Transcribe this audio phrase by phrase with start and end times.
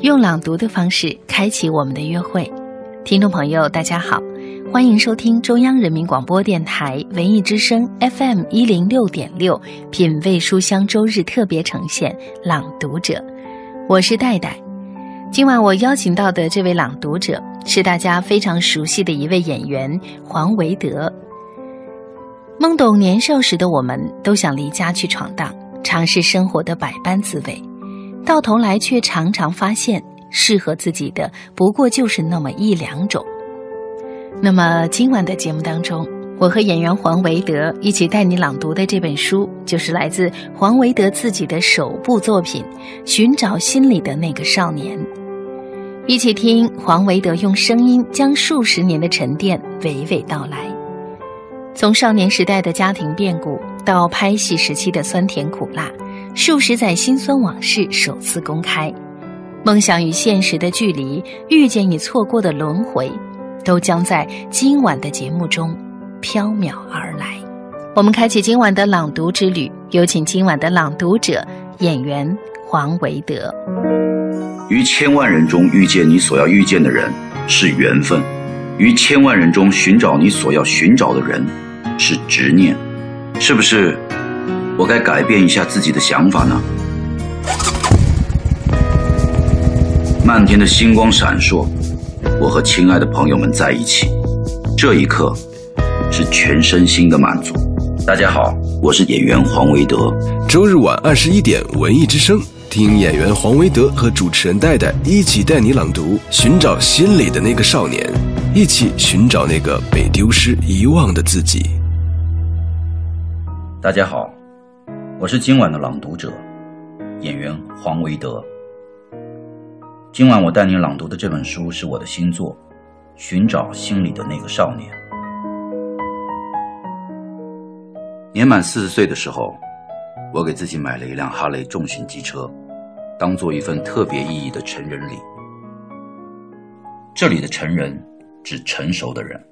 [0.00, 2.50] 用朗读的方式开启我们的约会。
[3.02, 4.20] 听众朋友，大家好，
[4.70, 9.58] 欢迎收听中央人民广播电台文艺之声 FM 一零六点六
[9.90, 12.12] 品味书香周日特别呈现
[12.46, 13.14] 《朗读者》，
[13.88, 14.60] 我是戴戴。
[15.32, 21.10] 今晚我邀请到的这位朗读者是大家非常熟悉的一位演员黄维德。
[22.60, 27.62] 懵懂年少时的我们，都想离家去闯荡，尝试生活的百般滋味，
[28.26, 33.24] 到头来却常常发现，适合自己的不过就是那么一两种。
[34.42, 36.04] 那么今晚的节目当中，
[36.36, 42.64] 我和演员黄维德一起带你朗读的这本书，就是来自黄维德自己的首部作品
[43.08, 44.98] 《寻找心里的那个少年》。
[46.08, 50.68] 一起听黄维德用声音将数十年的沉淀娓娓道来。
[51.74, 55.90] 从少年时代的家庭变故，到拍戏时期的酸甜苦辣，
[56.36, 58.92] 数十载辛酸往事首次公开，
[59.64, 63.10] 梦想与现实的距离，遇见与错过的轮回，
[63.64, 65.74] 都将在今晚的节目中
[66.20, 67.38] 飘渺而来。
[67.94, 71.42] 我们开启今晚的朗读之旅，有请今晚的朗读者
[71.78, 72.36] 演员
[72.68, 73.50] 黄维德。
[74.68, 77.10] 于千万人中遇见你所要遇见的人
[77.48, 78.20] 是缘分，
[78.76, 81.42] 于千万人中寻找你所要寻找的人。
[81.96, 82.76] 是执念，
[83.40, 83.98] 是不是？
[84.78, 86.60] 我该改变一下自己的想法呢？
[90.22, 91.66] 漫天的星光闪烁，
[92.38, 94.10] 我和亲爱的朋友们在一起，
[94.76, 95.34] 这一刻
[96.12, 97.54] 是全身心的满足。
[98.06, 100.14] 大家好，我是演员黄维德。
[100.46, 108.12] 周日晚二十一点，文艺之声，听演员黄维德和主持人戴戴一起带你朗读《寻找心里的那个少年》，
[108.54, 111.70] 一起寻找那个被丢失、遗忘的自己。
[113.80, 114.28] 大家好，
[115.18, 116.30] 我是今晚的朗读者，
[117.20, 118.44] 演员黄维德。
[120.12, 122.52] 今晚我带您朗读的这本书是我的新作
[123.14, 124.90] 《寻找心里的那个少年》。
[128.30, 129.56] 年满四十岁的时候，
[130.34, 132.46] 我给自己买了一辆哈雷重型机车，
[133.18, 135.14] 当做一份特别意义的成人礼。
[137.14, 137.98] 这里的成人，
[138.44, 139.42] 指成熟的人，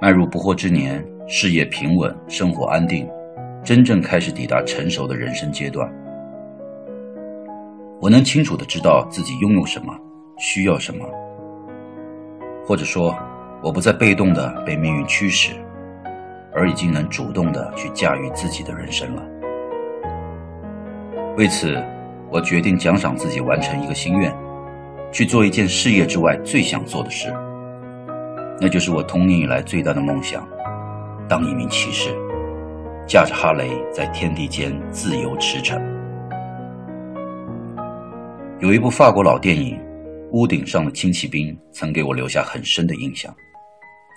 [0.00, 1.06] 迈入不惑之年。
[1.30, 3.06] 事业平稳，生活安定，
[3.64, 5.90] 真正开始抵达成熟的人生阶段。
[8.00, 9.92] 我能清楚的知道自己拥有什么，
[10.38, 11.04] 需要什么，
[12.64, 13.14] 或者说，
[13.62, 15.52] 我不再被动的被命运驱使，
[16.54, 19.22] 而已经能主动的去驾驭自己的人生了。
[21.36, 21.76] 为此，
[22.30, 24.32] 我决定奖赏自己，完成一个心愿，
[25.10, 27.34] 去做一件事业之外最想做的事，
[28.60, 30.46] 那就是我童年以来最大的梦想。
[31.28, 32.10] 当一名骑士，
[33.08, 35.80] 驾着哈雷在天地间自由驰骋。
[38.60, 39.76] 有一部法国老电影
[40.32, 43.34] 《屋顶上的轻骑兵》曾给我留下很深的印象。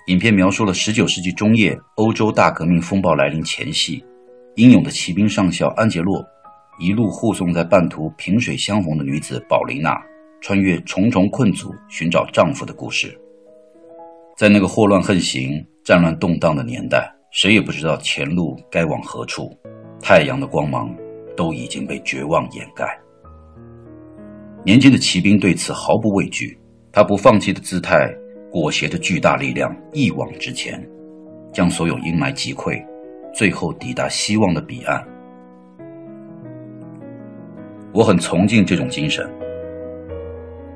[0.08, 4.04] 影片描述了19世纪中叶欧洲大革命风暴来临前夕，
[4.56, 6.22] 英勇的骑兵上校安杰洛
[6.78, 9.98] 一路护送在半途萍水相逢的女子宝琳娜，
[10.42, 13.18] 穿越重重困阻寻找丈夫的故事。
[14.36, 15.66] 在那个祸乱横行。
[15.84, 19.50] 战乱动荡的年代，谁也不知道前路该往何处，
[20.02, 20.94] 太阳的光芒
[21.34, 22.86] 都已经被绝望掩盖。
[24.62, 26.58] 年轻的骑兵对此毫不畏惧，
[26.92, 28.14] 他不放弃的姿态
[28.50, 30.86] 裹挟着巨大力量一往直前，
[31.50, 32.84] 将所有阴霾击溃，
[33.32, 35.02] 最后抵达希望的彼岸。
[37.94, 39.26] 我很崇敬这种精神，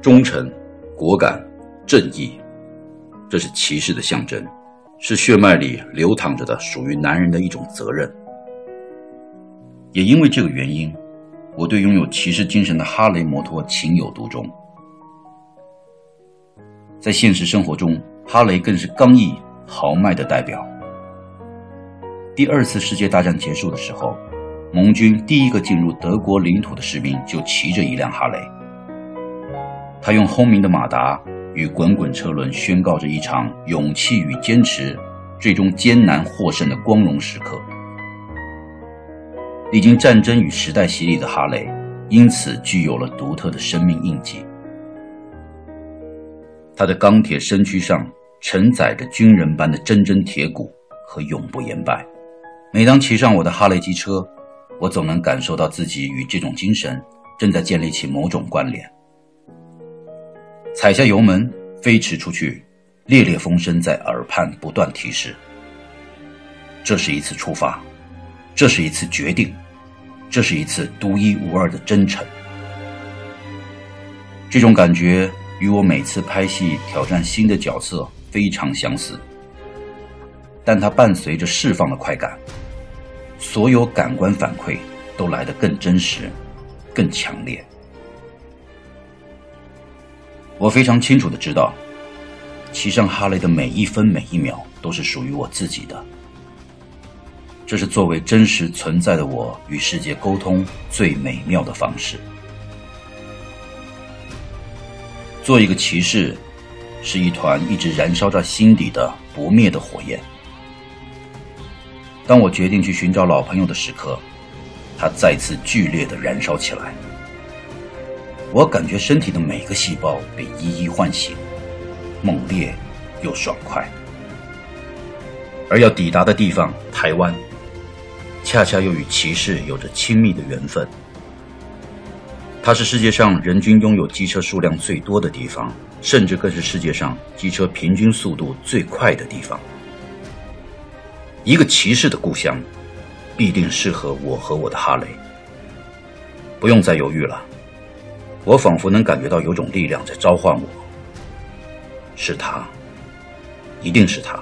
[0.00, 0.50] 忠诚、
[0.97, 1.39] 果敢、
[1.87, 2.41] 正义，
[3.28, 4.43] 这是骑士的象征。
[4.99, 8.11] 是血脉里流淌着的属于男人的一种责任。
[9.93, 10.93] 也因为这个原因，
[11.57, 14.49] 我对拥有骑士精神的哈雷摩托情有独钟。
[16.99, 19.34] 在现实生活中，哈雷更是刚毅
[19.67, 20.67] 豪迈的代表。
[22.34, 24.17] 第二次世界大战结束的时候，
[24.73, 28.39] 盟军第一个进入德国领土的士兵就骑着一辆哈雷。
[30.01, 31.21] 他用轰鸣的马达。
[31.57, 34.97] 与滚滚车轮宣告着一场勇气与坚持
[35.41, 37.61] 最终艰难获胜的光荣时刻。
[39.73, 41.69] 历经战争与时代洗礼的哈雷，
[42.09, 44.45] 因此具有了独特的生命印记。
[46.77, 48.07] 他的钢铁身躯上
[48.41, 50.71] 承载着军人般的铮铮铁骨
[51.09, 52.07] 和永不言败。
[52.73, 54.25] 每当骑上我的哈雷机车，
[54.79, 57.03] 我总能感受到自己与这种精神
[57.39, 58.87] 正在建立起某种关联。
[60.77, 61.51] 踩下油门，
[61.83, 62.63] 飞驰出去，
[63.07, 65.34] 烈烈风声在耳畔不断提示。
[66.84, 67.83] 这是一次出发，
[68.55, 69.55] 这是一次决定，
[70.28, 72.23] 这是一次独一无二的真诚。
[74.51, 75.31] 这种感觉
[75.61, 79.19] 与我每次拍戏挑战新的角色非常相似，
[80.63, 82.39] 但它伴随着释放的快感，
[83.39, 84.77] 所有感官反馈
[85.17, 86.31] 都来得更真实、
[86.93, 87.65] 更强烈。
[90.59, 91.73] 我非常清楚的知道，
[92.73, 96.05] 骑上哈雷的每一分每一秒都是属于我自己的。
[97.67, 102.17] 这是作为真实存在的我与世界沟通最美妙的方式。
[105.43, 106.37] 做一个骑士，
[107.03, 110.19] 是一团一直燃烧在心底的不灭的火焰。
[112.27, 114.19] 当我决定去寻找老朋友的时刻，
[114.97, 116.95] 它再次剧烈的燃烧起来。
[118.53, 121.37] 我感觉身体的每个细胞被一一唤醒，
[122.22, 122.75] 猛烈
[123.22, 123.87] 又爽快。
[125.69, 127.34] 而要抵达的地方——台湾。
[128.45, 130.87] 恰恰又与骑士有着亲密的缘分。
[132.63, 139.59] 它是世界上人均拥有机车数量最多的地方，甚至更是世界上机车平均速度最快的地方。
[141.43, 142.60] 一个骑士的故乡，
[143.37, 145.09] 必定适合我和我的哈雷。
[146.60, 147.43] 不用再犹豫了，
[148.47, 150.69] 我仿佛能感觉到有种力量在召唤我。
[152.15, 152.65] 是他，
[153.83, 154.41] 一定是他，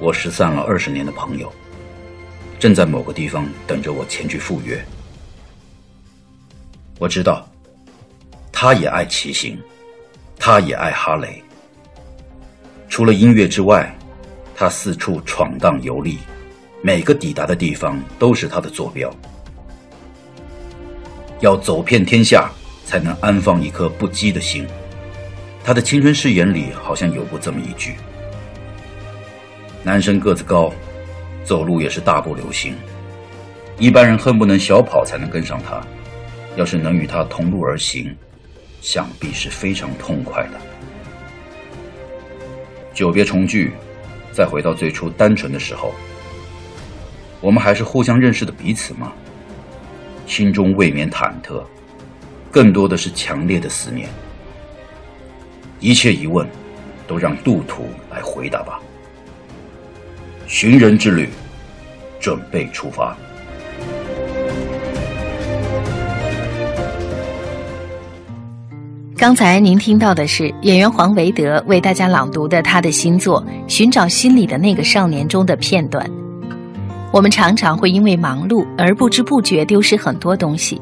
[0.00, 1.50] 我失散了二十年的朋友。
[2.58, 4.84] 正在某个地方等着我前去赴约。
[6.98, 7.48] 我知道，
[8.50, 9.56] 他也爱骑行，
[10.36, 11.40] 他也爱哈雷。
[12.88, 13.96] 除了音乐之外，
[14.52, 16.18] 他四处闯荡游历，
[16.82, 19.08] 每个抵达的地方都是他的坐标。
[21.38, 22.50] 要走遍天下，
[22.90, 24.66] 才能安放一颗不羁的心。
[25.62, 27.94] 他的青春誓言里好像有过这么一句：
[29.84, 30.72] 男生个子高。
[31.44, 32.74] 走路也是大步流星，
[33.78, 35.80] 一般人恨不能小跑才能跟上他。
[36.56, 38.14] 要是能与他同路而行，
[38.80, 40.60] 想必是非常痛快的。
[42.92, 43.72] 久别重聚，
[44.32, 45.94] 再回到最初单纯的时候，
[47.40, 49.12] 我们还是互相认识的彼此吗？
[50.26, 51.64] 心中未免忐忑，
[52.50, 54.08] 更多的是强烈的思念。
[55.78, 56.46] 一切疑问，
[57.06, 58.80] 都让路途来回答吧。
[60.46, 61.28] 寻人之旅，
[62.18, 63.16] 准备出发。
[69.16, 76.10] 刚才您听到的是演员黄维德为大家朗读的他的新作《寻找心里的那个少年》中的片段。
[77.12, 80.80] 我们常常会因为忙碌而不知不觉丢失很多东西，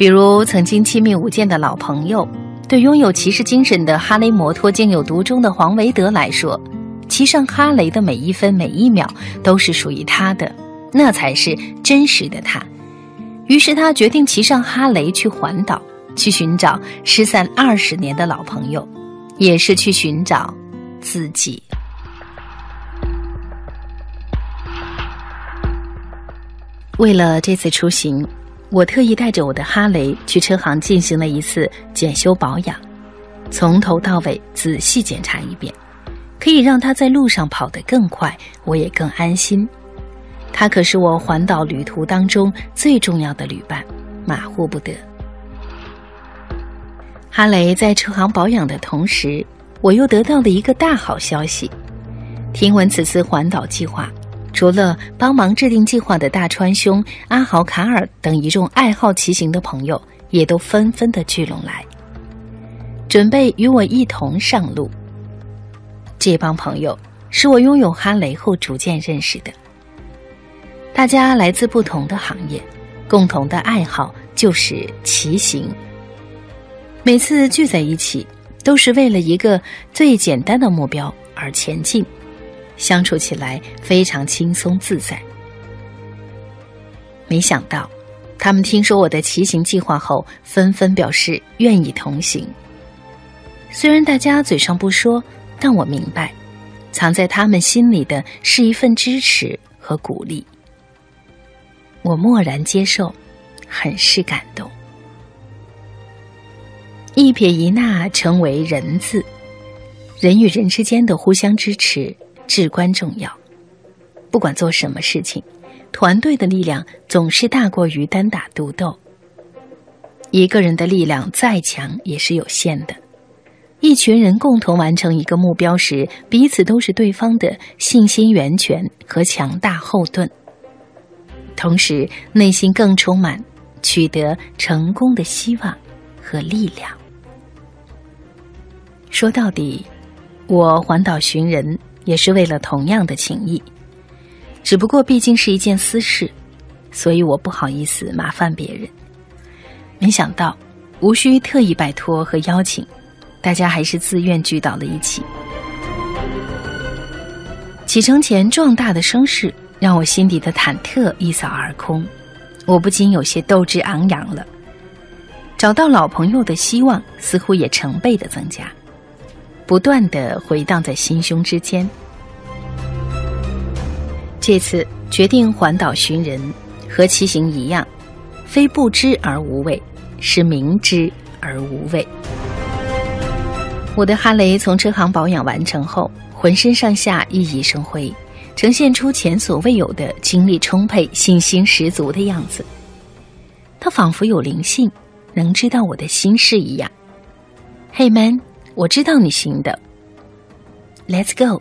[0.00, 2.26] 比如曾经亲密无间的老朋友。
[2.66, 6.58] 对拥有骑士精神的哈雷摩托竟有独钟的黄维德来说。
[7.06, 9.06] 骑上哈雷的每一分每一秒
[9.42, 10.50] 都是属于他的，
[10.90, 12.62] 那才是真实的他。
[13.46, 15.82] 于是他决定骑上哈雷去环岛，
[16.16, 18.88] 去寻找失散二十年的老朋友，
[19.36, 20.54] 也是去寻找
[20.98, 21.62] 自己。
[26.96, 28.26] 为了这次出行，
[28.70, 32.76] 我特意带着我的哈雷去车行进行了一次检修保养，
[33.50, 35.72] 从头到尾仔细检查一遍。
[36.38, 38.34] 可以让他在路上跑得更快，
[38.64, 39.68] 我也更安心。
[40.52, 43.84] 他可是我环岛旅途当中最重要的旅伴，
[44.24, 44.96] 马虎不得。
[47.28, 49.44] 哈雷在车行保养的同时，
[49.82, 51.70] 我又得到了一个大好消息。
[52.54, 54.10] 听闻此次环岛计划，
[54.52, 61.84] 除了帮忙制定计划的大川兄、阿豪、卡尔等一众爱好骑行的朋友，也都纷纷的聚拢来，
[63.08, 64.90] 准备与我一同上路。
[66.18, 66.98] 这帮朋友
[67.30, 69.52] 是我拥有哈雷后逐渐认识的，
[70.92, 72.62] 大家来自不同的行业，
[73.08, 75.68] 共同的爱好就是骑行。
[77.02, 78.26] 每次聚在一起，
[78.62, 79.58] 都是为了一个
[79.92, 82.04] 最简单的目标而前进，
[82.80, 85.22] 相处起来非常轻松自在。
[87.28, 87.88] 没想到，
[88.36, 92.44] 他们听说我的骑行计划后，纷纷表示愿意同行。
[93.70, 95.22] 虽然大家嘴上不说。
[95.62, 96.32] 但我明白，
[96.90, 100.42] 藏在他们心里的是一份支持和鼓励。
[102.00, 103.14] 我默然接受，
[103.68, 104.70] 很是感动。
[107.14, 109.22] 一撇一捺成为人字，
[110.18, 112.16] 人与人之间的互相支持
[112.50, 113.30] 至关重要。
[114.28, 115.40] 不管做什么事情，
[115.92, 118.98] 团队的力量总是大过于单打独斗。
[120.32, 122.94] 一个人的力量再强也是有限的。
[123.78, 130.28] 一群人共同完成一个目标时，彼此都是对方的信心源泉和强大后盾，
[131.54, 133.42] 同时内心更充满
[133.80, 135.76] 取得成功的希望
[136.20, 136.90] 和力量。
[139.08, 139.86] 说到底，
[140.46, 143.62] 我环岛寻人也是为了同样的情谊，
[144.62, 146.30] 只不过毕竟是一件私事，
[146.90, 148.88] 所以我不好意思麻烦别人。
[149.98, 150.56] 没想到，
[151.00, 152.86] 无需特意拜托和邀请，
[153.40, 155.22] 大家还是自愿聚到了一起。
[157.86, 162.06] 启程前壮大的声势，让我心底的忐忑一扫而空，
[162.66, 164.46] 我不禁有些斗志昂扬了。
[165.58, 168.72] 找到老朋友的希望，似乎也成倍的增加，
[169.70, 171.88] 不断的回荡在心胸之间。
[174.40, 176.40] 这次决定环岛寻人，
[176.88, 177.86] 和骑行一样，
[178.44, 179.80] 非不知而无畏，
[180.18, 181.08] 是明知
[181.38, 182.04] 而无畏。
[183.94, 186.10] 我的哈雷从车行保养完成后。
[186.34, 188.12] 浑身上下熠熠生辉，
[188.56, 192.64] 呈现出前所未有的精力充沛、信心十足的样子。
[193.78, 194.90] 他仿佛有灵性，
[195.32, 196.90] 能知道我的心事一样。
[197.92, 198.40] 嘿，man，
[198.74, 199.78] 我知道你行的。
[201.08, 201.60] Let's go，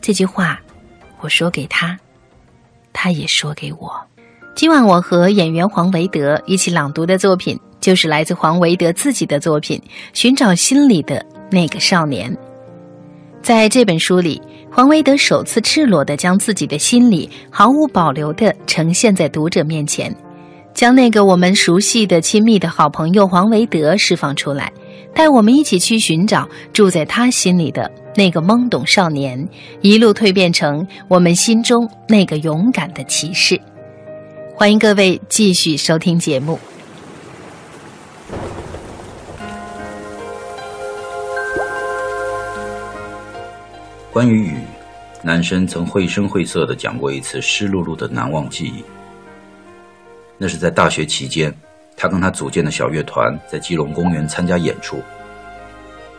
[0.00, 0.60] 这句话
[1.20, 1.98] 我说给他，
[2.92, 3.92] 他也说给我。
[4.54, 9.80] 今晚我和演员黄维德一起朗读的作品，就是来自黄维德自己的作品
[10.12, 12.30] 《寻找心里的那个少年》。
[13.42, 14.40] 在这本书里，
[14.70, 20.14] 黄维德首次赤裸地将自己的心理毫无保留地呈现在读者面前，
[20.74, 24.70] 将那个我们熟悉的、亲密的好朋友黄维德释放出来，
[25.14, 29.48] 带我们一起去寻找住在他心里的那个懵懂少年，
[29.82, 33.60] 一路蜕变成我们心中那个勇敢的骑士。
[34.54, 36.58] 欢迎各位继续收听节目。
[44.12, 44.54] 关于雨，
[45.22, 48.84] 男生曾绘声绘色的讲过一次湿漉漉的难忘记忆。
[50.36, 51.54] 那是在大学期间，
[52.00, 55.02] 他跟他组建的小乐团在基隆公园参加演出。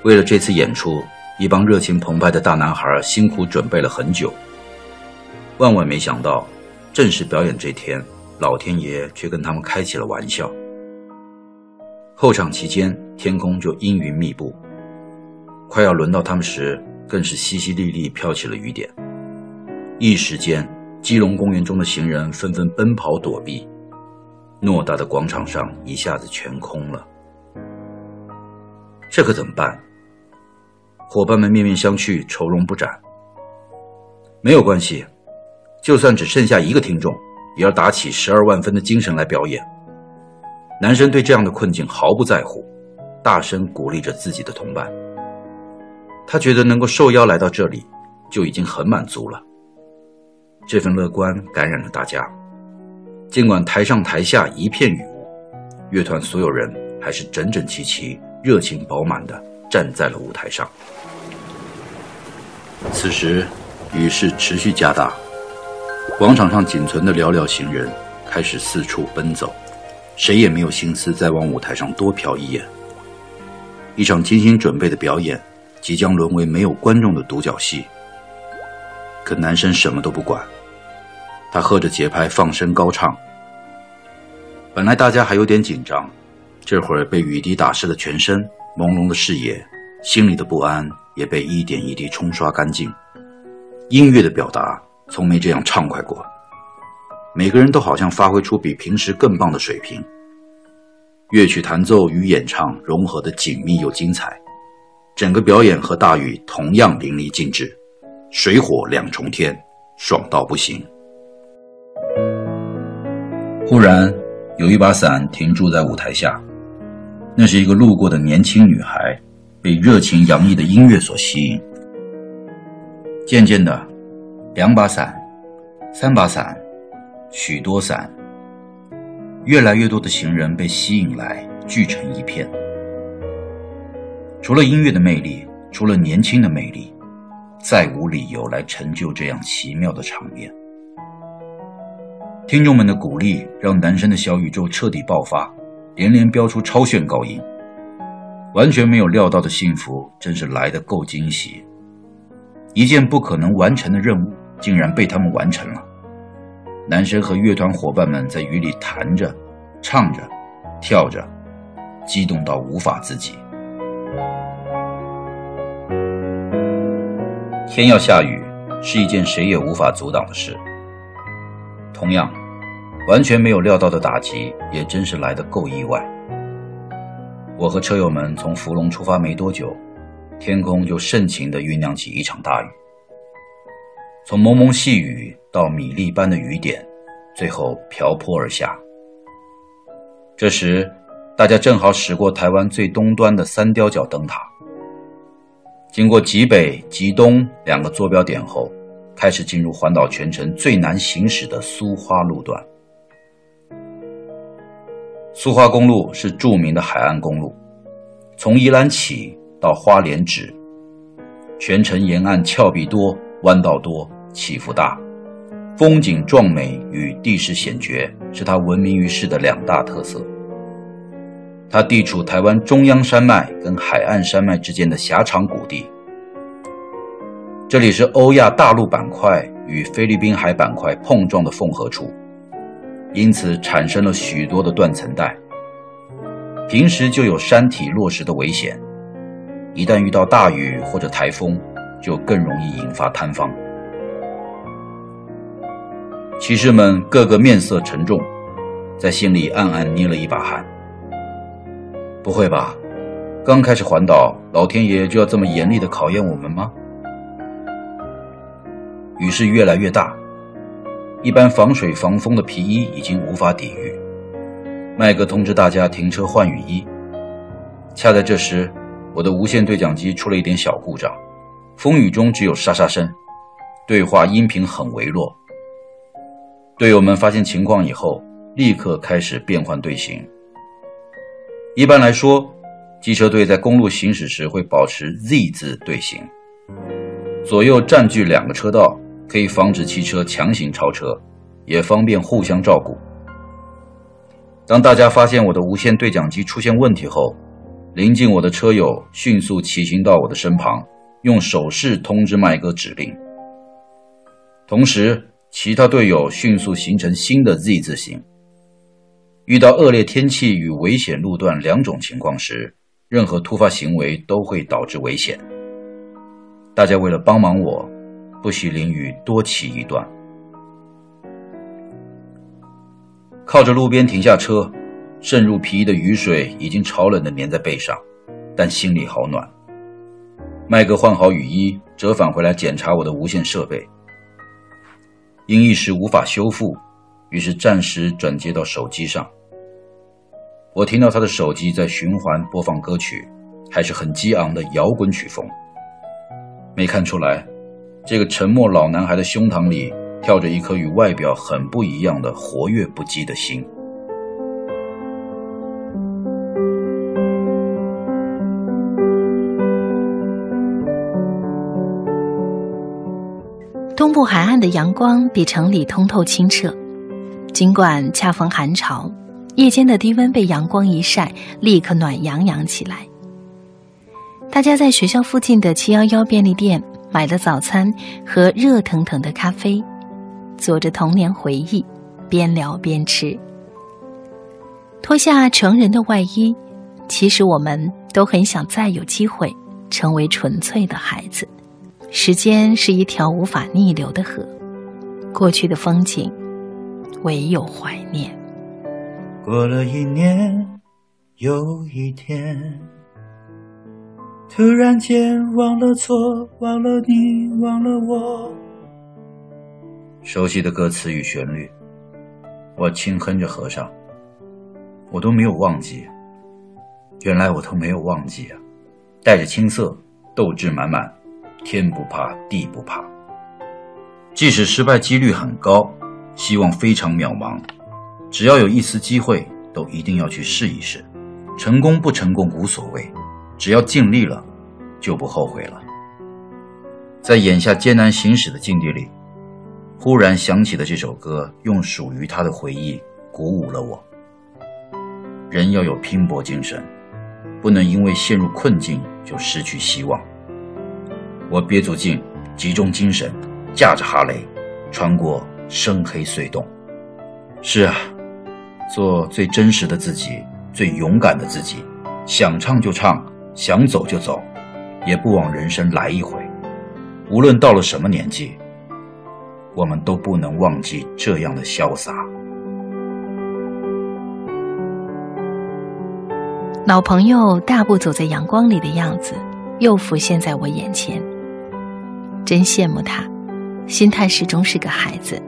[0.03, 1.01] 为了这次演出，
[1.39, 4.31] 一帮热情澎湃的大男孩辛苦准备了很久。
[5.57, 6.47] 万万没想到，
[6.93, 7.99] 正式表演这天，
[8.37, 10.51] 老天爷却跟他们开起了玩笑。
[12.13, 14.55] 候场期间，天空就阴云密布，
[15.67, 16.79] 快要轮到他们时。
[17.07, 18.89] 更是淅淅沥沥飘起了雨点，
[19.99, 20.65] 一时间，
[21.01, 23.67] 基隆公园中的行人纷纷奔跑躲避，
[24.61, 27.05] 偌大的广场上一下子全空了。
[29.09, 29.77] 这可怎么办？
[31.09, 32.89] 伙伴们面面相觑，愁容不展。
[34.41, 35.05] 没有关系，
[35.83, 37.13] 就算只剩下一个听众，
[37.57, 39.61] 也要打起十二万分的精神来表演。
[40.79, 42.65] 男生对这样的困境毫不在乎，
[43.21, 44.89] 大声鼓励着自己的同伴。
[46.25, 47.85] 他觉得能够受邀来到这里，
[48.29, 49.41] 就已经很满足了。
[50.65, 52.25] 这份乐观感染了大家，
[53.31, 55.25] 尽管台上台下一片雨雾，
[55.89, 56.69] 乐团所有人
[57.01, 60.69] 还是整整齐齐、热情饱满地站在了舞台上。
[62.91, 63.47] 此时，
[63.95, 65.13] 雨势持续加大，
[66.17, 67.89] 广场上仅存的寥寥行人
[68.29, 69.53] 开始四处奔走，
[70.17, 72.61] 谁也没有心思再往舞台上多瞟一眼。
[73.95, 75.41] 一场精心准备的表演。
[75.79, 77.85] 即将沦为没有观众的独角戏。
[79.23, 80.39] 可男生什么都不管，
[81.51, 83.15] 他喝着节拍放声高唱。
[84.73, 86.09] 本来大家还有点紧张，
[86.63, 88.41] 这会儿被雨滴打湿了全身，
[88.77, 89.61] 朦胧的视野，
[90.01, 92.91] 心里的不安也被一点一滴冲刷干净。
[93.89, 96.25] 音乐的表达从没这样畅快过，
[97.35, 100.01] 每个人都好像发挥出比平时更棒的水平。
[101.31, 104.39] 乐曲弹奏与演唱融合的紧密又精彩。
[105.13, 107.77] 整个表演和大雨同样淋漓尽致，
[108.31, 109.53] 水火两重天，
[109.97, 110.81] 爽到不行。
[113.71, 114.13] 忽然，
[114.57, 116.37] 有一把伞停驻在舞台下，
[117.37, 119.17] 那是一个路过的年轻女孩，
[119.61, 121.57] 被热情洋溢的音乐所吸引。
[123.25, 123.81] 渐渐的，
[124.53, 125.15] 两把伞，
[125.93, 126.53] 三把伞，
[127.31, 128.13] 许多伞，
[129.45, 132.45] 越来越多的行人被吸引来，聚成一片。
[134.41, 136.93] 除了音乐的魅力，除了年轻的魅力，
[137.63, 140.53] 再无理由来成就这样奇妙的场面。
[142.51, 145.49] 听众们的鼓励让男生的小宇宙彻底爆发，
[145.95, 147.41] 连连飙出超炫高音。
[148.53, 151.63] 完全没有料到的幸福，真是来得够惊喜。
[152.73, 155.81] 一件不可能完成的任务，竟然被他们完成了。
[156.89, 159.33] 男生和乐团伙伴们在雨里弹着、
[159.81, 160.21] 唱着、
[160.81, 161.25] 跳着，
[162.05, 163.35] 激动到无法自己。
[167.65, 168.43] 天要下雨
[168.81, 170.53] 是一件谁也无法阻挡的事。
[171.93, 172.29] 同样，
[173.07, 176.01] 完全没有料到的打击也真是来得够意外。
[177.57, 179.75] 我和车友们从福隆出发没多久，
[180.39, 182.67] 天空就盛情地酝酿起一场大雨。
[184.25, 186.85] 从蒙蒙细雨到米粒般的雨点，
[187.35, 188.77] 最后瓢泼而下。
[190.37, 190.89] 这时，
[191.35, 194.41] 大家正好驶过台湾最东端的三雕角灯塔，
[195.91, 198.71] 经过极北、极东两个坐标点后，
[199.15, 202.63] 开始进入环岛全程最难行驶的苏花路段。
[205.33, 207.55] 苏花公路是著名的海岸公路，
[208.35, 210.53] 从宜兰起到花莲止，
[211.57, 214.99] 全程沿岸峭壁多、弯道多、起伏大，
[215.77, 220.21] 风景壮美与地势险绝是它闻名于世的两大特色。
[221.69, 225.85] 它地处台湾中央山脉跟海岸山脉之间的狭长谷地，
[227.69, 232.11] 这里是欧亚大陆板块与菲律宾海板块碰撞的缝合处。
[233.13, 235.35] 因此产生了许多的断层带，
[236.69, 238.79] 平时就有山体落石的危险，
[239.73, 241.59] 一旦遇到大雨或者台风，
[242.01, 243.51] 就更容易引发坍方。
[246.39, 248.19] 骑士们个个面色沉重，
[248.97, 250.65] 在心里暗暗捏了一把汗。
[252.23, 252.73] 不会吧？
[253.43, 256.71] 刚开始环岛，老天爷就要这么严厉的考验我们吗？
[259.19, 260.15] 雨势越来越大。
[261.23, 263.93] 一般防水防风的皮衣已经无法抵御，
[264.97, 266.83] 麦哥通知大家停车换雨衣。
[267.93, 268.71] 恰在这时，
[269.13, 271.15] 我的无线对讲机出了一点小故障，
[271.77, 273.07] 风雨中只有沙沙声，
[273.87, 275.31] 对话音频很微弱。
[276.79, 278.23] 队友们发现情况以后，
[278.55, 280.27] 立刻开始变换队形。
[281.75, 282.51] 一般来说，
[282.99, 286.19] 机车队在公路行驶时会保持 Z 字队形，
[287.45, 288.97] 左右占据两个车道。
[289.31, 291.17] 可以防止汽车强行超车，
[291.65, 292.97] 也方便互相照顾。
[294.67, 297.33] 当大家发现我的无线对讲机出现问题后，
[297.95, 300.85] 临近我的车友迅速骑行到我的身旁，
[301.21, 303.09] 用手势通知麦哥指令。
[304.67, 308.21] 同时，其他队友迅速形成新的 Z 字形。
[309.45, 312.75] 遇到恶劣天气与危险路段两种情况时，
[313.07, 315.39] 任何突发行为都会导致危险。
[316.75, 317.90] 大家为了帮忙我。
[318.41, 320.05] 不许淋雨，多骑一段。
[323.45, 324.71] 靠着路边停下车，
[325.19, 327.95] 渗入皮衣的雨水已经潮冷的粘在背上，
[328.55, 329.47] 但心里好暖。
[330.67, 333.85] 麦哥换好雨衣，折返回来检查我的无线设备，
[335.47, 336.73] 因一时无法修复，
[337.29, 339.27] 于是暂时转接到手机上。
[340.73, 343.27] 我听到他的手机在循环播放歌曲，
[343.69, 345.45] 还是很激昂的摇滚曲风。
[346.73, 347.45] 没看出来。
[348.03, 353.63] 这个沉默老男孩的胸膛里跳着一颗与外表很不一样的活跃不羁的心。
[363.95, 366.75] 东部海岸的阳光比城里通透清澈，
[367.53, 369.09] 尽管恰逢寒潮，
[369.55, 373.07] 夜间的低温被阳光一晒，立刻暖洋洋起来。
[374.51, 376.83] 大家在学校附近的七幺幺便利店。
[377.11, 377.93] 买了早餐
[378.25, 379.83] 和热腾腾的咖啡，
[380.57, 381.85] 做着童年回忆，
[382.29, 383.37] 边聊边吃。
[385.01, 386.55] 脱下成人的外衣，
[387.07, 389.53] 其实我们都很想再有机会
[389.89, 391.47] 成为纯粹的孩子。
[392.09, 394.47] 时间是一条无法逆流的河，
[395.33, 396.31] 过去的风景
[397.23, 398.31] 唯有怀念。
[399.43, 400.79] 过了一年
[401.37, 402.79] 又一天。
[404.53, 406.13] 突然间忘了错，
[406.59, 408.51] 忘了你，忘了我。
[410.23, 411.71] 熟悉的歌词与旋律，
[412.75, 413.89] 我轻哼着合上。
[415.09, 416.05] 我都没有忘记，
[417.23, 418.59] 原来我都没有忘记啊！
[419.23, 419.97] 带着青涩，
[420.35, 421.09] 斗志满满，
[421.63, 423.01] 天不怕地不怕。
[424.33, 425.89] 即使失败几率很高，
[426.35, 427.57] 希望非常渺茫，
[428.29, 431.05] 只要有一丝机会，都一定要去试一试。
[431.57, 433.09] 成功不成功无所谓。
[433.61, 434.43] 只要尽力了，
[434.99, 435.79] 就不后悔了。
[437.21, 439.07] 在眼下艰难行驶的境地里，
[439.99, 442.99] 忽然想起的这首歌，用属于他的回忆
[443.31, 444.03] 鼓舞了我。
[445.51, 446.83] 人要有拼搏精神，
[447.61, 450.19] 不能因为陷入困境就失去希望。
[451.51, 452.19] 我憋足劲，
[452.55, 453.31] 集中精神，
[453.75, 454.43] 驾着哈雷，
[454.91, 456.67] 穿过深黑隧洞。
[457.61, 457.93] 是啊，
[458.91, 460.43] 做最真实的自己，
[460.73, 461.85] 最勇敢的自己，
[462.25, 463.23] 想唱就唱。
[463.53, 464.41] 想走就走，
[465.05, 466.37] 也不枉人生来一回。
[467.29, 468.53] 无论到了什么年纪，
[469.75, 472.13] 我们都不能忘记这样的潇洒。
[476.85, 479.33] 老朋友大步走在阳光里的样子，
[479.79, 481.21] 又浮现在我眼前。
[482.43, 483.23] 真羡慕他，
[483.85, 485.41] 心态始终是个孩子，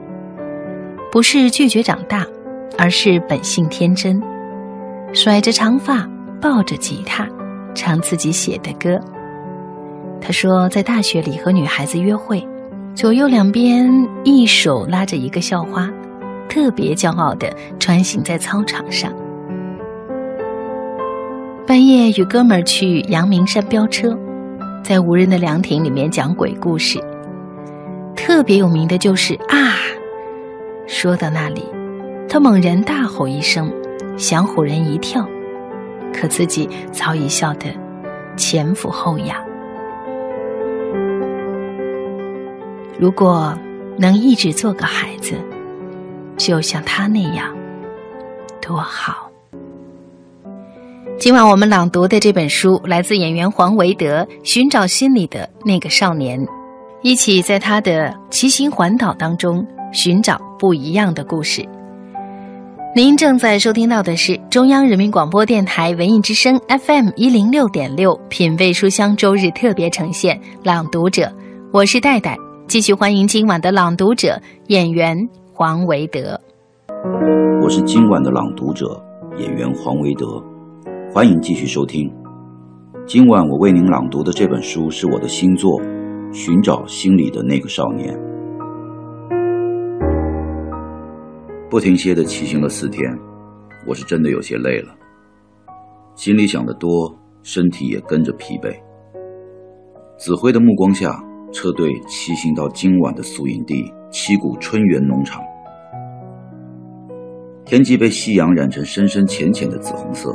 [1.10, 2.24] 不是拒绝长大，
[2.78, 4.22] 而是本性天真，
[5.12, 6.08] 甩着长发，
[6.40, 7.28] 抱着吉他，
[7.74, 9.00] 唱自己写的歌。
[10.20, 12.46] 他说，在大学里和女孩子约会，
[12.94, 15.90] 左右两边一手拉着一个校花，
[16.48, 19.12] 特别骄傲的穿行在操场上。
[21.66, 24.16] 半夜与哥们儿去阳明山飙车，
[24.82, 27.02] 在无人的凉亭里面讲鬼故事。
[28.14, 29.74] 特别有名的就是啊，
[30.86, 31.64] 说到那里，
[32.28, 33.70] 他猛然大吼一声，
[34.16, 35.28] 想唬人一跳，
[36.14, 37.66] 可自己早已笑得
[38.36, 39.36] 前俯后仰。
[42.98, 43.52] 如果
[43.98, 45.34] 能一直做个孩子，
[46.36, 47.54] 就像他那样，
[48.60, 49.30] 多好。
[51.18, 56.40] 今晚我们朗读的这本书来自演员黄维德，《寻找心里的那个少年》，
[57.02, 61.66] 一起在他的骑行环岛当中寻找不一样的故事。
[62.96, 71.22] 您正在收听到的是中央人民广播电台文艺之声 FM 一零六点六品味书香周日特别呈现《朗读者》，
[71.72, 72.36] 我是戴戴，
[72.68, 75.16] 继续欢迎今晚的朗读者演员
[75.52, 76.40] 黄维德。
[77.64, 79.02] 我是今晚的朗读者
[79.38, 80.40] 演员黄维德。
[81.12, 82.08] 欢迎继续收听。
[83.08, 85.72] 今晚我为您朗读的这本书是我的新作
[86.32, 88.14] 《寻找心里的那个少年》。
[91.74, 93.04] 不停歇的骑行了四天，
[93.84, 94.94] 我是真的有些累了，
[96.14, 98.72] 心里想的多，身体也跟着疲惫。
[100.16, 101.20] 指挥的目光下，
[101.52, 105.42] 车队骑行到今晚的宿营地七谷春园农场。
[107.64, 110.32] 天际被夕阳染成深深浅浅的紫红色。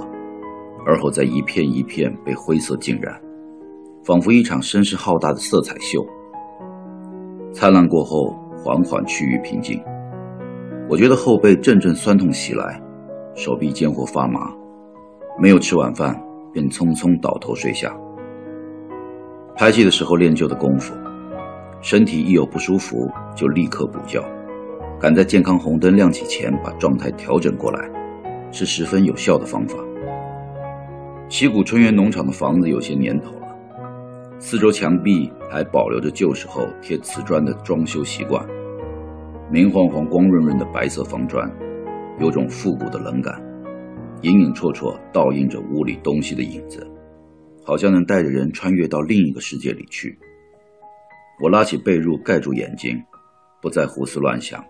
[0.86, 3.17] 而后在一片一片被灰色浸染，
[4.04, 6.06] 仿佛一场声势浩大的色彩秀。
[7.54, 9.82] 灿烂过后，缓缓趋于平静。
[10.89, 12.82] 我觉得后背阵阵酸痛袭来，
[13.36, 14.52] 手臂间或发麻。
[15.39, 16.19] 没有吃晚饭，
[16.52, 17.95] 便匆匆倒头睡下。
[19.56, 20.95] 拍戏的时候练就的功夫，
[21.80, 24.19] 身体一有不舒服就立刻补觉，
[24.99, 27.88] 赶在健康红灯亮起前把状态调整过来，
[28.52, 29.78] 是十分有效的方法。
[31.30, 33.56] 七股春园农场的房子有些年头了，
[34.39, 38.43] 四周墙壁还保留着旧时候贴瓷砖的装修习惯，
[39.52, 41.52] 明晃晃、光润润的白色方砖，
[42.20, 43.42] 有种复古的冷感，
[44.22, 46.88] 隐隐绰绰倒映着屋里东西的影子，
[47.66, 50.16] 好像能带着人穿越到另一个世界里去。
[51.42, 53.02] 我拉起被褥盖住眼睛，
[53.60, 54.64] 不再胡思乱想，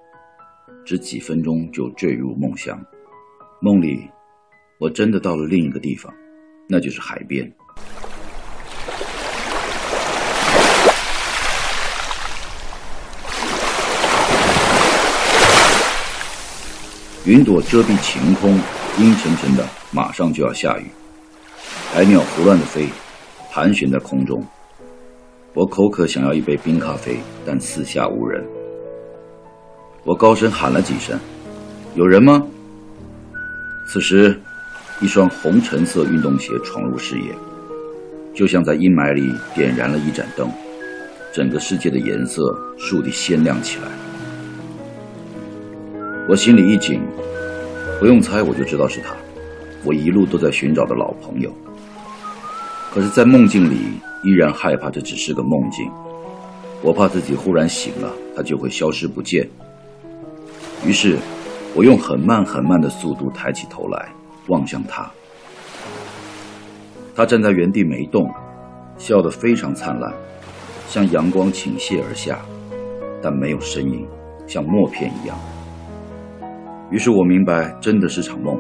[0.86, 2.82] 只几分钟就坠入梦乡。
[3.62, 4.10] 梦里，
[4.80, 6.14] 我真的到了另一个地方。
[6.70, 7.52] 那就是海边。
[17.26, 18.52] 云朵遮蔽晴空，
[18.98, 20.86] 阴沉沉的，马上就要下雨。
[21.94, 22.88] 海鸟胡乱的飞，
[23.52, 24.44] 盘旋在空中。
[25.54, 28.44] 我口渴，想要一杯冰咖啡，但四下无人。
[30.04, 31.20] 我高声喊了几声
[31.96, 32.42] ：“有人吗？”
[33.92, 34.40] 此时。
[35.02, 37.34] 一双红橙色运动鞋闯入视野，
[38.36, 40.52] 就像在阴霾里点燃了一盏灯，
[41.34, 42.44] 整个世界的颜色
[42.78, 44.09] 倏地鲜亮起来。
[46.30, 47.02] 我心里一紧，
[48.00, 49.16] 不用猜我就知道是他，
[49.84, 51.52] 我一路都在寻找的老朋友。
[52.92, 55.90] 可是，在梦境里依然害怕这只是个梦境，
[56.84, 59.50] 我怕自己忽然醒了，他就会消失不见。
[60.86, 61.18] 于是，
[61.74, 64.10] 我用很慢很慢的速度抬起头来。
[64.50, 65.10] 望向他，
[67.16, 68.32] 他站在原地没动，
[69.00, 70.14] 笑得非常灿烂，
[70.88, 72.40] 像阳光倾泻而下，
[73.20, 74.08] 但没有声音，
[74.48, 75.36] 像默片一样。
[76.92, 78.58] 于是我明白，真的是场梦，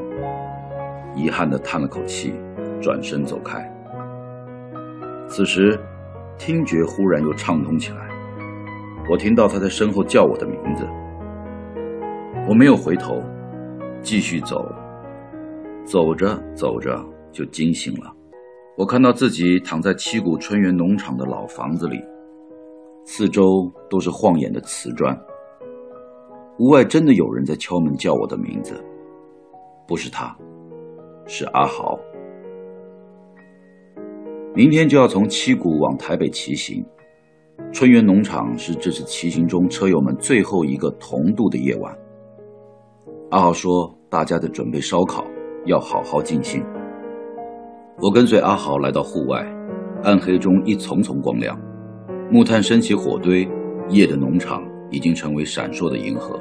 [1.15, 2.33] 遗憾地叹了口气，
[2.79, 3.59] 转身走开。
[5.27, 5.79] 此时，
[6.37, 8.07] 听觉忽然又畅通起来，
[9.09, 10.87] 我听到他在身后叫我的名字，
[12.47, 13.21] 我没有回头，
[14.03, 14.63] 继续走。
[15.83, 18.13] 走着走着就惊醒了，
[18.77, 21.99] 我看到自己躺在七股春园农场的老房子里，
[23.05, 23.43] 四周
[23.89, 25.19] 都是晃眼的瓷砖。
[26.59, 28.73] 屋外真的有人在敲门叫我的名字，
[29.87, 30.35] 不是他，
[31.25, 31.97] 是阿豪。
[34.53, 36.85] 明天就要从七股往台北骑行，
[37.71, 41.97] 春园农场是这次骑行中车友们最后一个同度的夜晚。
[43.31, 45.25] 阿豪说，大家在准备烧烤。
[45.65, 46.63] 要好好尽兴。
[48.01, 49.45] 我跟随阿豪来到户外，
[50.03, 51.59] 暗黑中一丛丛光亮，
[52.31, 53.47] 木炭升起火堆，
[53.89, 56.39] 夜的农场已经成为闪烁的银河。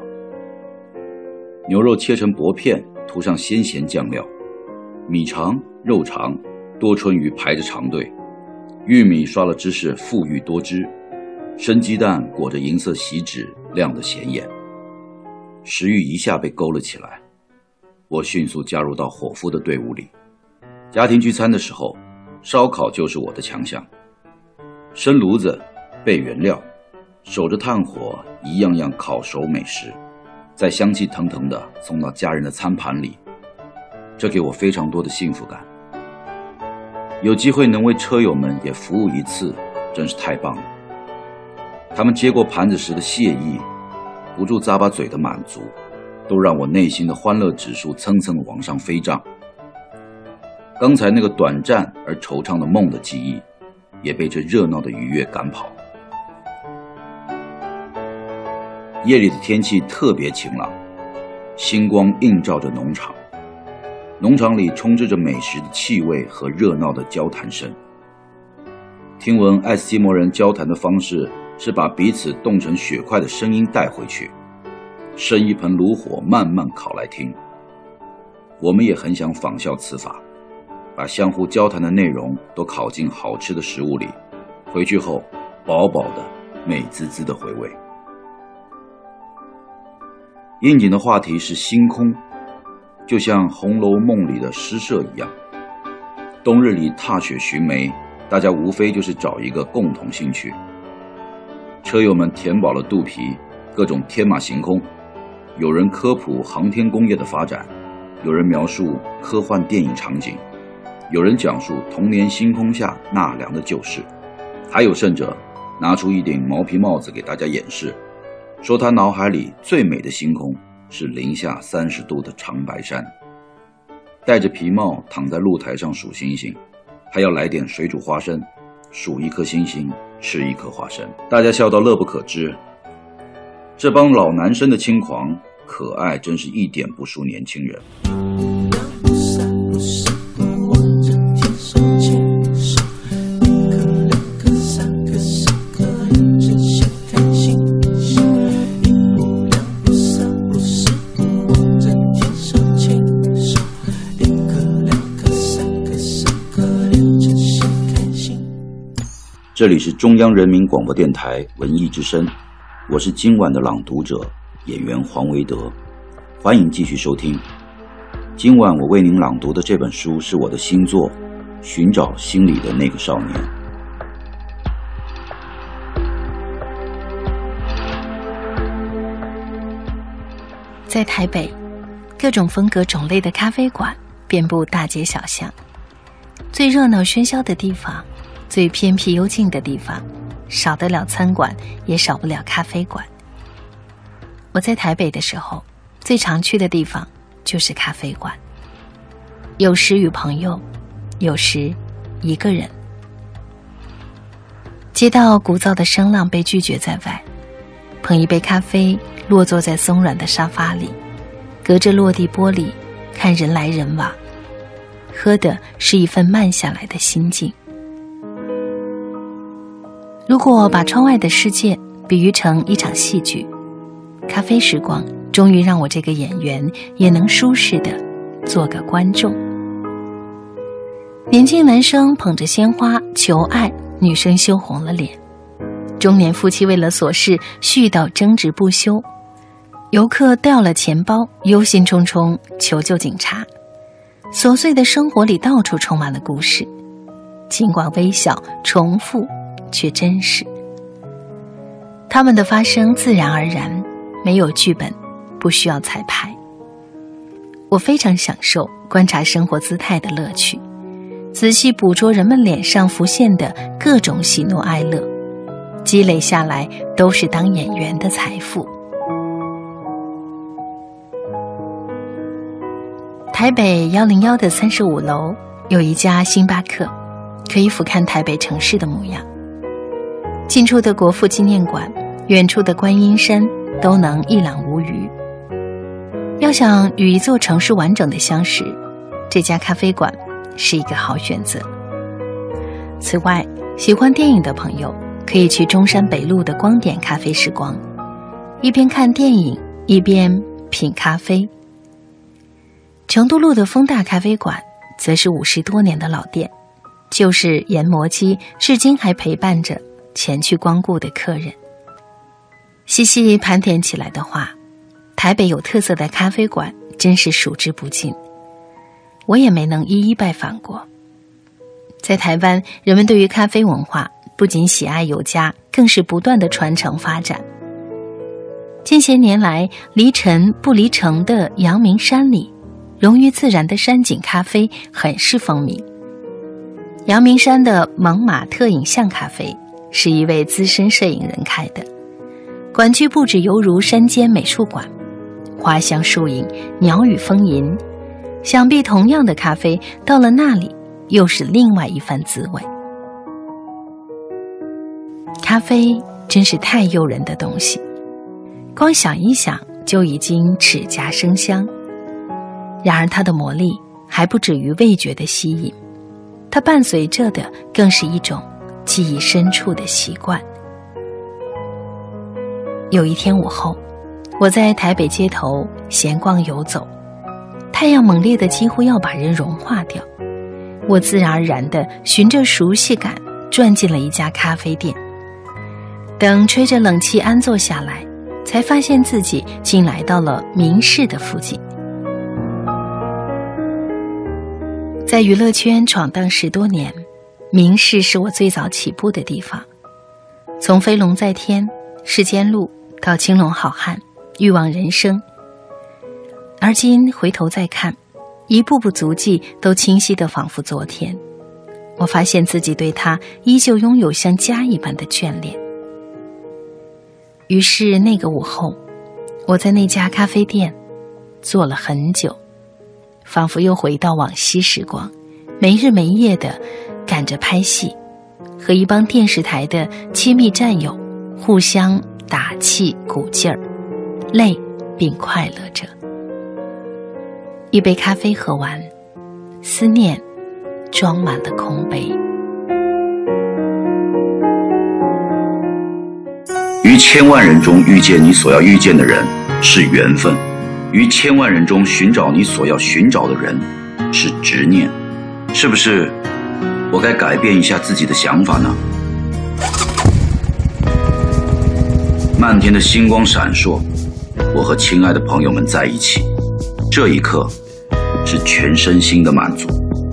[1.68, 4.26] 牛肉切成薄片，涂上鲜咸酱料，
[5.06, 6.34] 米肠、肉肠，
[6.80, 8.10] 多春鱼排着长队，
[8.86, 10.88] 玉米刷了芝士，馥郁多汁，
[11.58, 14.48] 生鸡蛋裹着银色锡纸，亮得显眼。
[15.62, 17.20] 食欲一下被勾了起来，
[18.08, 20.08] 我迅速加入到伙夫的队伍里。
[20.90, 21.94] 家庭聚餐的时候，
[22.40, 23.86] 烧烤就是我的强项。
[24.94, 25.60] 生炉子，
[26.02, 26.58] 备原料，
[27.24, 29.92] 守着炭火，一样样烤熟美食，
[30.58, 33.16] 再香气腾腾的送到家人的餐盘里，
[34.16, 35.64] 这给我非常多的幸福感。
[37.22, 39.54] 有机会能为车友们也服务一次，
[39.94, 40.62] 真是太棒了。
[41.94, 43.60] 他们接过盘子时的谢意，
[44.36, 45.60] 不住咂巴嘴的满足，
[46.26, 49.22] 都让我内心的欢乐指数蹭蹭往上飞涨。
[50.80, 53.40] 刚才那个短暂而惆怅的梦的记忆，
[54.02, 55.70] 也被这热闹的愉悦赶跑。
[59.04, 60.68] 夜里的天气特别晴朗，
[61.56, 63.14] 星光映照着农场，
[64.18, 67.72] 农场里充斥着美食的气味和热闹的交谈声。
[69.20, 74.28] 听闻爱斯基摩人交谈的方式是把彼此冻成雪块的声音带回去，
[75.14, 77.32] 生一盆炉火慢慢烤来听。
[78.60, 80.20] 我们也很想仿效此法。
[80.96, 84.08] 把相互交谈的内容都烤进好吃的食物里，
[84.72, 85.22] 回去后
[85.64, 86.24] 饱饱的、
[86.66, 87.70] 美滋滋的回味。
[90.60, 92.12] 应景的话题是星空，
[93.06, 95.28] 就像《红楼梦》里的诗社一样。
[96.42, 97.88] 冬日里踏雪寻梅，
[98.28, 100.52] 大家无非就是找一个共同兴趣。
[101.84, 103.36] 车友们填饱了肚皮，
[103.72, 104.82] 各种天马行空。
[105.58, 107.64] 有人科普航天工业的发展，
[108.24, 110.36] 有人描述科幻电影场景。
[111.12, 114.02] 有人讲述童年星空下纳凉的旧事，
[114.68, 115.36] 还有甚者
[115.80, 117.94] 拿出一顶毛皮帽子给大家演示，
[118.60, 120.54] 说他脑海里最美的星空
[120.90, 123.04] 是零下三十度的长白山。
[124.26, 126.54] 戴着皮帽躺在露台上数星星，
[127.12, 128.42] 还要来点水煮花生，
[128.90, 129.90] 数一颗星星
[130.20, 132.54] 吃一颗花生，大家笑到乐不可支。
[133.76, 137.80] 这帮老男生的轻狂可爱，真是一点不输年轻人。
[159.58, 162.24] 这里是中央人民广播电台文艺之声，
[162.88, 164.20] 我是今晚的朗读者
[164.66, 165.68] 演员黄维德，
[166.40, 167.36] 欢迎继续收听。
[168.36, 171.10] 今晚我为您朗读的这本书是我的新作
[171.60, 173.34] 《寻找心里的那个少年》。
[180.86, 181.52] 在台北，
[182.16, 183.92] 各种风格种类的咖啡馆
[184.28, 185.52] 遍布大街小巷，
[186.52, 188.04] 最热闹喧嚣的地方。
[188.48, 190.02] 最偏僻幽静的地方，
[190.48, 191.54] 少得了餐馆，
[191.86, 193.04] 也少不了咖啡馆。
[194.52, 195.62] 我在台北的时候，
[196.00, 197.06] 最常去的地方
[197.44, 198.32] 就是咖啡馆。
[199.58, 200.60] 有时与朋友，
[201.18, 201.74] 有时
[202.22, 202.68] 一个人。
[204.92, 207.22] 街道鼓噪的声浪被拒绝在外，
[208.02, 210.90] 捧一杯咖啡，落坐在松软的沙发里，
[211.62, 212.66] 隔着落地玻璃
[213.14, 214.10] 看人来人往，
[215.14, 217.52] 喝的是一份慢下来的心境。
[220.28, 221.74] 如果把窗外的世界
[222.06, 223.46] 比喻成一场戏剧，
[224.28, 227.90] 咖啡时光终于让我这个演员也能舒适的
[228.44, 229.34] 做个观众。
[231.30, 235.08] 年轻男生捧着鲜花求爱，女生羞红了脸；
[235.98, 239.00] 中年夫妻为了琐事絮叨争执不休；
[239.92, 243.42] 游客掉了钱包，忧心忡忡求救警察。
[244.30, 246.68] 琐碎的生活里到处充满了故事，
[247.48, 249.26] 尽管微小重复。
[249.70, 250.46] 却真实，
[252.08, 253.82] 他们的发生自然而然，
[254.24, 254.92] 没有剧本，
[255.38, 256.34] 不需要彩排。
[257.68, 260.58] 我非常享受观察生活姿态的乐趣，
[261.32, 265.02] 仔细捕捉人们脸上浮现的各种喜怒哀乐，
[265.84, 268.66] 积累下来都是当演员的财富。
[273.32, 275.32] 台北幺零幺的三十五楼
[275.68, 276.88] 有一家星巴克，
[277.52, 279.22] 可以俯瞰台北城市的模样。
[280.48, 281.92] 近处的国父纪念馆，
[282.28, 283.46] 远处的观音山，
[283.82, 285.06] 都能一览无余。
[286.38, 288.64] 要想与一座城市完整的相识，
[289.28, 290.10] 这家咖啡馆
[290.56, 291.60] 是一个好选择。
[292.98, 294.92] 此外，喜欢电影的朋友
[295.26, 297.78] 可以去中山北路的光点咖啡时光，
[298.62, 299.54] 一边看电影
[299.86, 301.46] 一边品咖啡。
[303.06, 304.56] 成都路的丰大咖啡馆
[304.98, 306.50] 则是五十多年的老店，
[307.10, 309.78] 旧式研磨机至今还陪伴着
[310.18, 311.52] 前去光顾的客人。
[312.86, 314.50] 细细盘点起来的话，
[315.14, 318.12] 台北有特色的咖啡馆真是数之不尽，
[319.26, 320.84] 我也没能一一拜访过。
[322.02, 327.40] 在台湾，人们对于咖啡文化不仅喜爱有加，更是不断的传承发展。
[328.82, 332.52] 近些年来，离尘不离城的阳明山里，
[332.98, 335.80] 融于自然的山景咖啡很是风靡。
[337.06, 339.56] 阳明山的蒙马特影像咖啡
[339.90, 341.84] 是一位资深摄影人开的，
[342.72, 344.84] 馆区布置犹如山间美术馆，
[345.58, 346.46] 花香树影，
[346.80, 347.76] 鸟语风吟。
[348.42, 350.74] 想必同样的咖啡到了那里。
[351.10, 352.60] 又是另外一番滋味。
[355.42, 355.98] 咖啡
[356.28, 357.80] 真是太诱人的东西，
[358.76, 361.66] 光想一想就已经齿颊生香。
[362.84, 363.70] 然而它的魔力
[364.06, 365.72] 还不止于味觉的吸引，
[366.50, 368.38] 它伴随着的更是一种
[368.88, 370.40] 记忆深处的习惯。
[372.90, 373.76] 有一天午后，
[374.40, 376.88] 我在台北街头闲逛游走，
[377.70, 380.02] 太阳猛烈的几乎要把人融化掉。
[380.88, 383.14] 我自然而然的循着熟悉感
[383.50, 384.94] 转进了一家咖啡店。
[386.18, 388.02] 等吹着冷气安坐下来，
[388.42, 391.60] 才发现自己竟来到了明市的附近。
[395.06, 396.92] 在娱乐圈闯荡十多年，
[397.50, 399.62] 明市是我最早起步的地方。
[400.60, 401.68] 从飞龙在天、
[402.04, 403.98] 世间路到青龙好汉、
[404.38, 405.20] 欲望人生，
[406.60, 407.94] 而今回头再看。
[408.48, 411.14] 一步步足迹都清晰的仿佛昨天，
[411.98, 415.54] 我发现自己对他依旧拥有像家一般的眷恋。
[417.48, 418.74] 于是那个午后，
[419.46, 420.74] 我在那家咖啡店
[421.42, 422.34] 坐了很久，
[423.22, 425.12] 仿佛又回到往昔时光，
[425.60, 426.58] 没日没夜的
[427.08, 427.96] 赶着拍戏，
[428.60, 430.96] 和一帮电视台的亲密战友
[431.38, 433.58] 互相打气鼓劲儿，
[434.34, 434.54] 累
[434.98, 435.86] 并快乐着。
[437.70, 438.78] 一杯咖啡喝完，
[439.62, 440.20] 思念
[440.92, 442.14] 装满了空杯。
[446.84, 449.24] 于千万人中遇见你所要遇见的人
[449.62, 450.34] 是缘分，
[450.92, 453.58] 于千万人中寻找你所要寻找的人
[454.12, 454.90] 是执念，
[455.54, 456.10] 是不是？
[456.90, 458.74] 我该改变一下自己的想法呢？
[462.38, 463.78] 漫天的星光闪烁，
[464.54, 466.22] 我和亲爱的朋友们在一起。
[466.90, 467.46] 这一刻，
[468.24, 469.68] 是全身心的满足。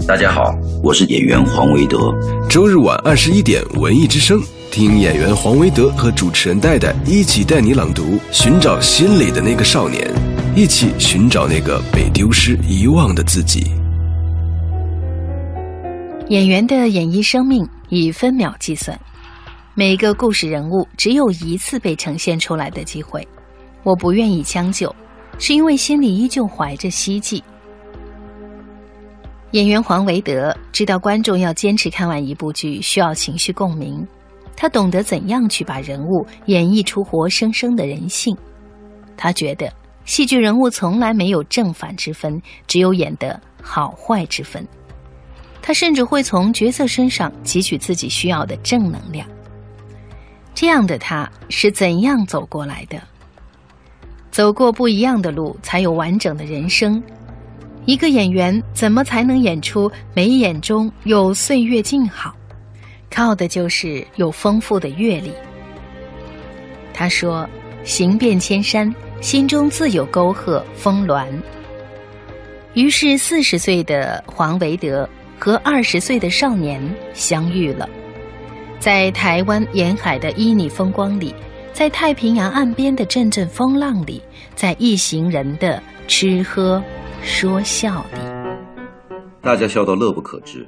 [0.05, 2.13] 大家好，我是演员黄维德。
[2.49, 10.11] 周日晚二十一点，文艺之声，听演员黄维德和主持人戴戴一起带你朗读，寻找心里的那个少年，
[10.53, 13.65] 一起寻找那个被丢失、遗忘的自己。
[16.29, 18.99] 演员的演艺生命以分秒计算，
[19.75, 23.27] 每个故事人物只有一次被呈现出来的机会，
[23.83, 24.93] 我不愿意将就。
[25.37, 27.43] 是因为心里依旧怀着希冀。
[29.51, 34.07] 演员黄维德知道观众要坚持看完一部剧需要情绪共鸣，
[34.55, 38.35] 他懂得怎样去把人物演绎出活生生的人性。
[39.17, 39.71] 他觉得
[40.05, 44.65] 戏剧人物从来没有正反之分，只有演得好坏之分。
[45.67, 49.27] 他甚至会从角色身上汲取自己需要的正能量。
[50.53, 53.01] 这样的他是怎样走过来的？
[54.29, 57.01] 走过不一样的路，才有完整的人生。
[57.85, 62.35] 一个演员怎么才能演出眉眼中有岁月静好？
[63.09, 65.31] 靠的就是有丰富的阅历。
[66.93, 67.49] 他说
[67.83, 71.27] ：“行遍千山，心中自有沟壑峰峦。”
[72.75, 75.09] 于是，四十岁的黄维德
[75.39, 76.81] 和二十岁的少年
[77.13, 77.89] 相遇了，
[78.79, 81.33] 在台湾沿海的旖旎风光里。
[81.73, 84.21] 在太平洋岸边的阵阵风浪里，
[84.55, 86.81] 在一行人的吃喝
[87.21, 88.19] 说笑里，
[89.41, 90.65] 大家笑到乐不可支。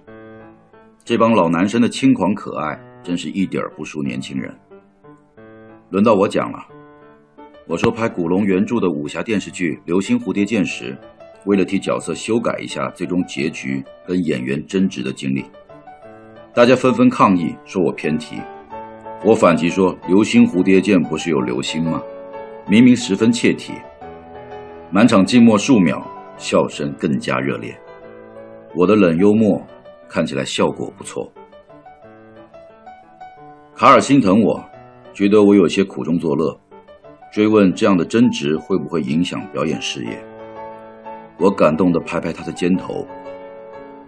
[1.05, 4.53] 这帮老男生的轻狂可爱，真是一点儿不输年轻人。
[5.91, 6.59] 轮到我讲了，
[7.67, 10.93] 我说拍古龙原著的武侠电视剧《流星蝴蝶剑》时，
[11.47, 15.45] 为了替角色修改一下最终结局跟演员争执的经历，
[16.53, 18.35] 大家纷纷抗议，说我偏题。
[19.23, 22.03] 我反击说：“流星蝴蝶剑不是有流星吗？
[22.67, 23.73] 明明十分切题。”
[24.91, 26.05] 满场静默数秒，
[26.37, 27.73] 笑声更加热烈。
[28.75, 29.65] 我的冷幽默
[30.09, 31.31] 看起来效果不错。
[33.73, 34.61] 卡尔心疼我，
[35.13, 36.59] 觉得我有些苦中作乐，
[37.31, 40.21] 追问这样的争执会不会影响表演事业。
[41.39, 43.05] 我感动地拍拍他的肩头，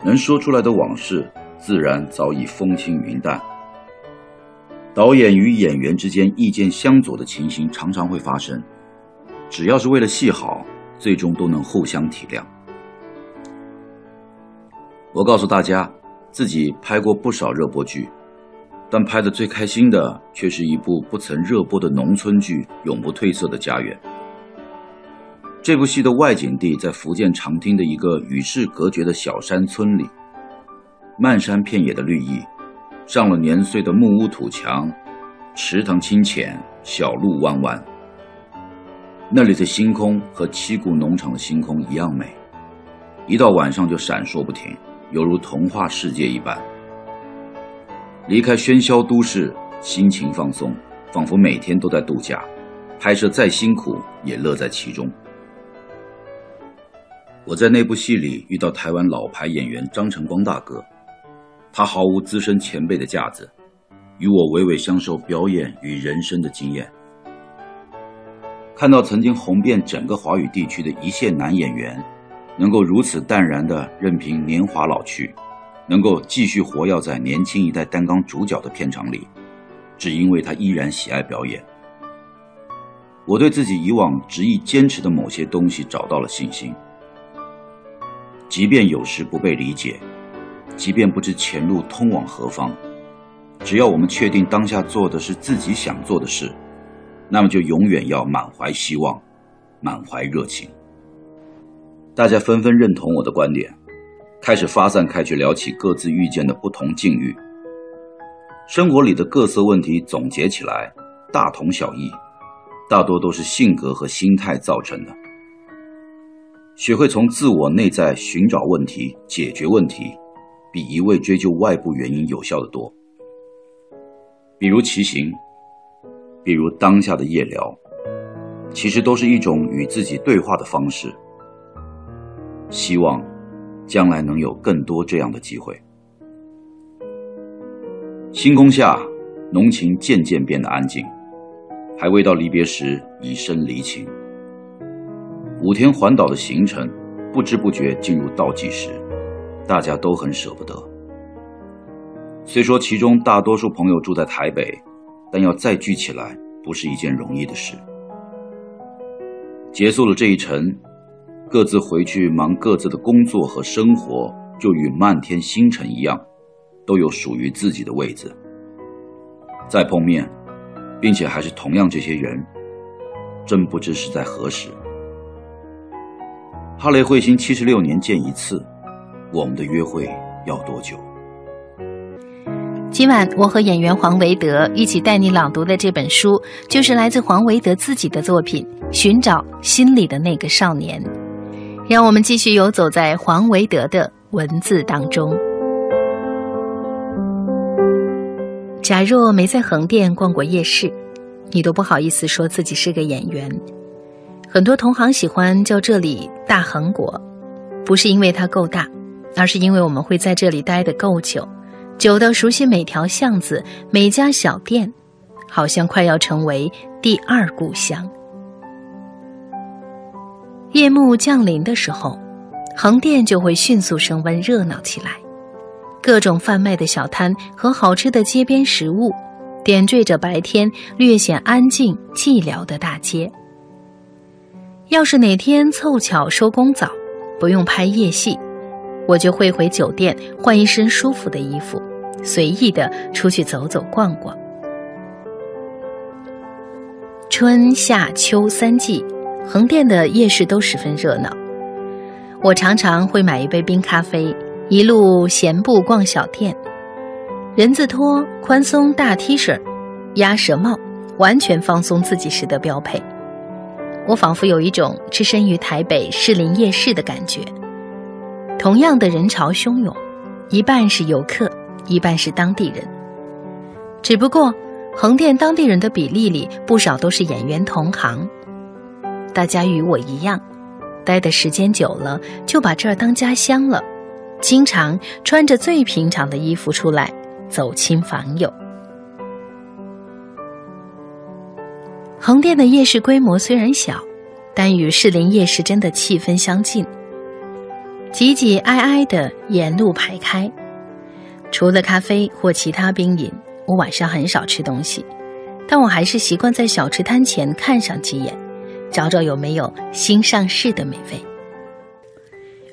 [0.03, 3.39] 能说出来的往事，自然早已风轻云淡。
[4.95, 8.61] 导演与演员之间意见相左的情形常常会发生，
[9.47, 10.65] 只要是为了戏好，
[10.97, 12.43] 最终都能互相体谅。
[15.13, 15.89] 我告诉大家，
[16.31, 18.09] 自己拍过不少热播剧，
[18.89, 23.95] 但拍的最开心的却是一部不曾热播的农村剧《永不褪色的家园》。
[25.69, 30.09] 这部戏的外景地在福建长汀的一个与世隔绝的小山村里，
[31.19, 32.39] 漫山遍野的绿意。
[33.05, 34.91] 上了年岁的木屋土墙，
[35.53, 37.85] 池塘清浅，小路弯弯。
[39.31, 42.35] 那里的星空和七股农场的星空一样美，
[43.27, 44.75] 一到晚上就闪烁不停，
[45.11, 46.57] 犹如童话世界一般。
[48.27, 50.75] 离开喧嚣都市，心情放松，
[51.11, 52.43] 仿佛每天都在度假。
[52.99, 55.07] 拍摄再辛苦，也乐在其中。
[57.49, 60.85] 我在那部戏里遇到台湾老牌演员张晨光大哥。
[61.73, 63.49] 他毫无资深前辈的架子，
[64.19, 66.87] 与我娓娓相授表演与人生的经验。
[68.75, 71.99] 看到曾经红遍整个华语地区的一线男演员，
[72.55, 75.33] 能够如此淡然的任凭年华老去，
[75.87, 79.27] 能够继续活跃在年轻一代担纲主角的片场里，
[79.97, 81.65] 只因为他依然喜爱表演。
[83.25, 86.75] 我对自己以往执意坚持的某些东西找到了信心，
[88.49, 89.97] 即便有时不被理解。
[90.75, 92.73] 即便不知前路通往何方，
[93.65, 96.49] 只要我们确定当下做的是自己想做的事，
[97.27, 99.21] 那么就永远要满怀希望，
[99.81, 100.69] 满怀热情。
[102.15, 103.73] 大家纷纷认同我的观点，
[104.41, 107.35] 开始发散开去聊起各自遇见的不同境遇。
[108.65, 110.89] 生活里的各色问题总结起来
[111.33, 112.09] 大同小异，
[112.89, 115.11] 大多都是性格和心态造成的。
[116.79, 120.17] 学会从自我内在寻找问题，解决问题。
[120.71, 122.89] 比一味追究外部原因有效的多。
[124.57, 125.29] 比如骑行，
[126.41, 127.77] 比如当下的夜聊，
[128.71, 131.13] 其实都是一种与自己对话的方式。
[132.69, 133.21] 希望
[133.85, 135.77] 将来能有更多这样的机会。
[138.31, 138.97] 星空下，
[139.51, 141.05] 浓情渐渐变得安静，
[141.97, 144.07] 还未到离别时，已生离情。
[145.61, 146.89] 五天环岛的行程，
[147.33, 148.89] 不知不觉进入倒计时。
[149.67, 150.73] 大家都很舍不得。
[152.45, 154.73] 虽说其中大多数朋友住在台北，
[155.31, 157.75] 但要再聚起来不是一件容易的事。
[159.71, 160.63] 结束了这一程，
[161.49, 166.17] 各自回去忙各自的工作和生活，就与漫天星辰一样，
[166.85, 168.33] 都有属于自己的位子。
[169.67, 170.27] 再碰面，
[171.01, 172.43] 并且还是同样这些人，
[173.45, 174.69] 真不知是在何时。
[176.81, 178.65] 哈雷彗星七十六年见一次。
[179.33, 180.09] 我们的约会
[180.47, 180.95] 要多久？
[182.89, 191.03] 今晚我和演员黄维德一起带你朗读的这本书，就是来自黄维德自己的作品《寻找心里的那个少年》。
[191.89, 195.37] 让我们继续游走在黄维德的文字当中。
[198.81, 200.89] 假若没在横店逛过夜市，
[201.51, 203.51] 你都不好意思说自己是个演员。
[204.49, 207.21] 很多同行喜欢叫这里“大横国”，
[207.85, 208.87] 不是因为它够大。
[209.35, 211.47] 而是因为我们会在这里待得够久，
[211.99, 214.91] 久到熟悉每条巷子、每家小店，
[215.47, 216.69] 好像快要成为
[216.99, 218.09] 第二故乡。
[220.71, 222.17] 夜幕降临的时候，
[222.75, 225.11] 横店就会迅速升温、热闹起来，
[226.01, 229.11] 各种贩卖的小摊和好吃的街边食物，
[229.63, 233.31] 点缀着白天略显安静寂寥的大街。
[234.89, 236.89] 要是哪天凑巧收工早，
[237.39, 238.35] 不用拍夜戏。
[239.07, 241.79] 我就会回酒店换一身舒服的衣服，
[242.23, 244.35] 随意的出去走走逛逛。
[247.29, 249.05] 春夏秋三季，
[249.45, 251.29] 横店的夜市都十分热闹。
[252.41, 254.35] 我常常会买一杯冰咖啡，
[254.69, 256.55] 一路闲步逛小店。
[257.55, 259.55] 人字拖、宽松大 T 恤、
[260.15, 260.75] 鸭舌帽，
[261.19, 262.99] 完全放松自己时的标配。
[264.09, 267.41] 我仿佛有一种置身于台北士林夜市的感觉。
[268.57, 269.95] 同样的人潮汹涌，
[270.49, 271.47] 一半是游客，
[271.85, 272.83] 一半是当地人。
[274.01, 274.51] 只不过，
[274.95, 278.27] 横店当地人的比例里，不少都是演员同行。
[279.31, 280.41] 大家与我一样，
[281.05, 283.79] 待的时间久了，就把这儿当家乡了，
[284.41, 287.13] 经常穿着最平常的衣服出来
[287.47, 288.51] 走亲访友。
[292.21, 294.03] 横店的夜市规模虽然小，
[294.53, 296.85] 但与士林夜市真的气氛相近，
[298.11, 300.51] 挤挤挨挨的沿路排开。
[301.49, 303.31] 除了咖啡或其他冰饮，
[303.65, 305.03] 我晚上很少吃东西，
[305.65, 308.37] 但我还是习惯在小吃摊前看上几眼，
[308.91, 311.23] 找找有没有新上市的美味。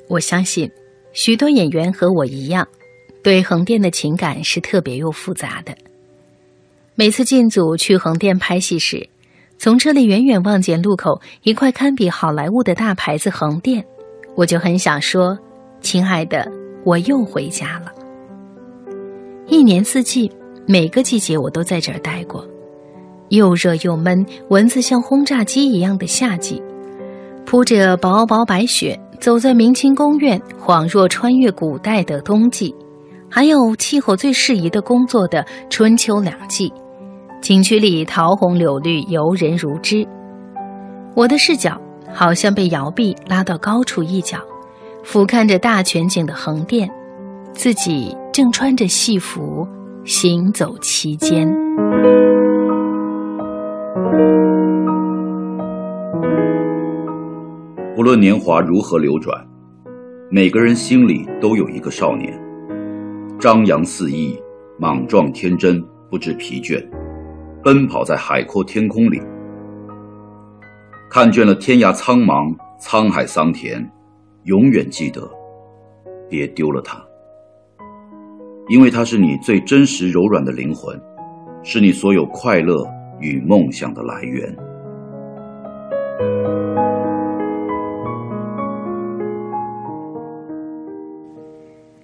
[0.09, 0.69] 我相信，
[1.13, 2.67] 许多演员和我一样，
[3.23, 5.73] 对横店的情感是特别又复杂的。
[6.97, 9.09] 每次进组去横店拍戏时，
[9.59, 13.85] 从车里远远望见路口一块堪比好莱坞的大牌子“横店”，
[14.37, 15.37] 我就很想说
[15.81, 16.47] ：“亲爱的，
[16.85, 17.93] 我又回家了。”
[19.49, 20.31] 一年四季，
[20.67, 22.47] 每个季节我都在这儿待过。
[23.31, 26.63] 又热又闷，蚊子像轰炸机一样的夏季，
[27.45, 32.73] 铺着薄薄白雪，走在明清宫苑，恍若穿越古代的冬季，
[33.29, 36.73] 还有气候最适宜的工作的春秋两季。
[37.41, 40.07] 景区里桃红柳绿，游人如织。
[41.15, 41.81] 我的视角
[42.13, 44.39] 好像被摇臂拉到高处一角，
[45.05, 46.91] 俯瞰着大全景的横店，
[47.53, 49.67] 自己正穿着戏服
[50.05, 51.47] 行走其间。
[57.97, 59.47] 无论年华如何流转，
[60.31, 62.37] 每个人心里都有一个少年，
[63.39, 64.37] 张扬肆意，
[64.79, 66.85] 莽撞天真，不知疲倦。
[67.67, 69.21] 奔跑在海阔天空里，
[71.11, 73.85] 看倦了天涯苍茫、沧海桑田，
[74.45, 75.29] 永远记得，
[76.31, 77.05] 别丢了它，
[78.69, 80.97] 因为它是你最真实柔软的灵魂，
[81.65, 82.87] 是你所有快乐
[83.19, 84.57] 与梦想的来源。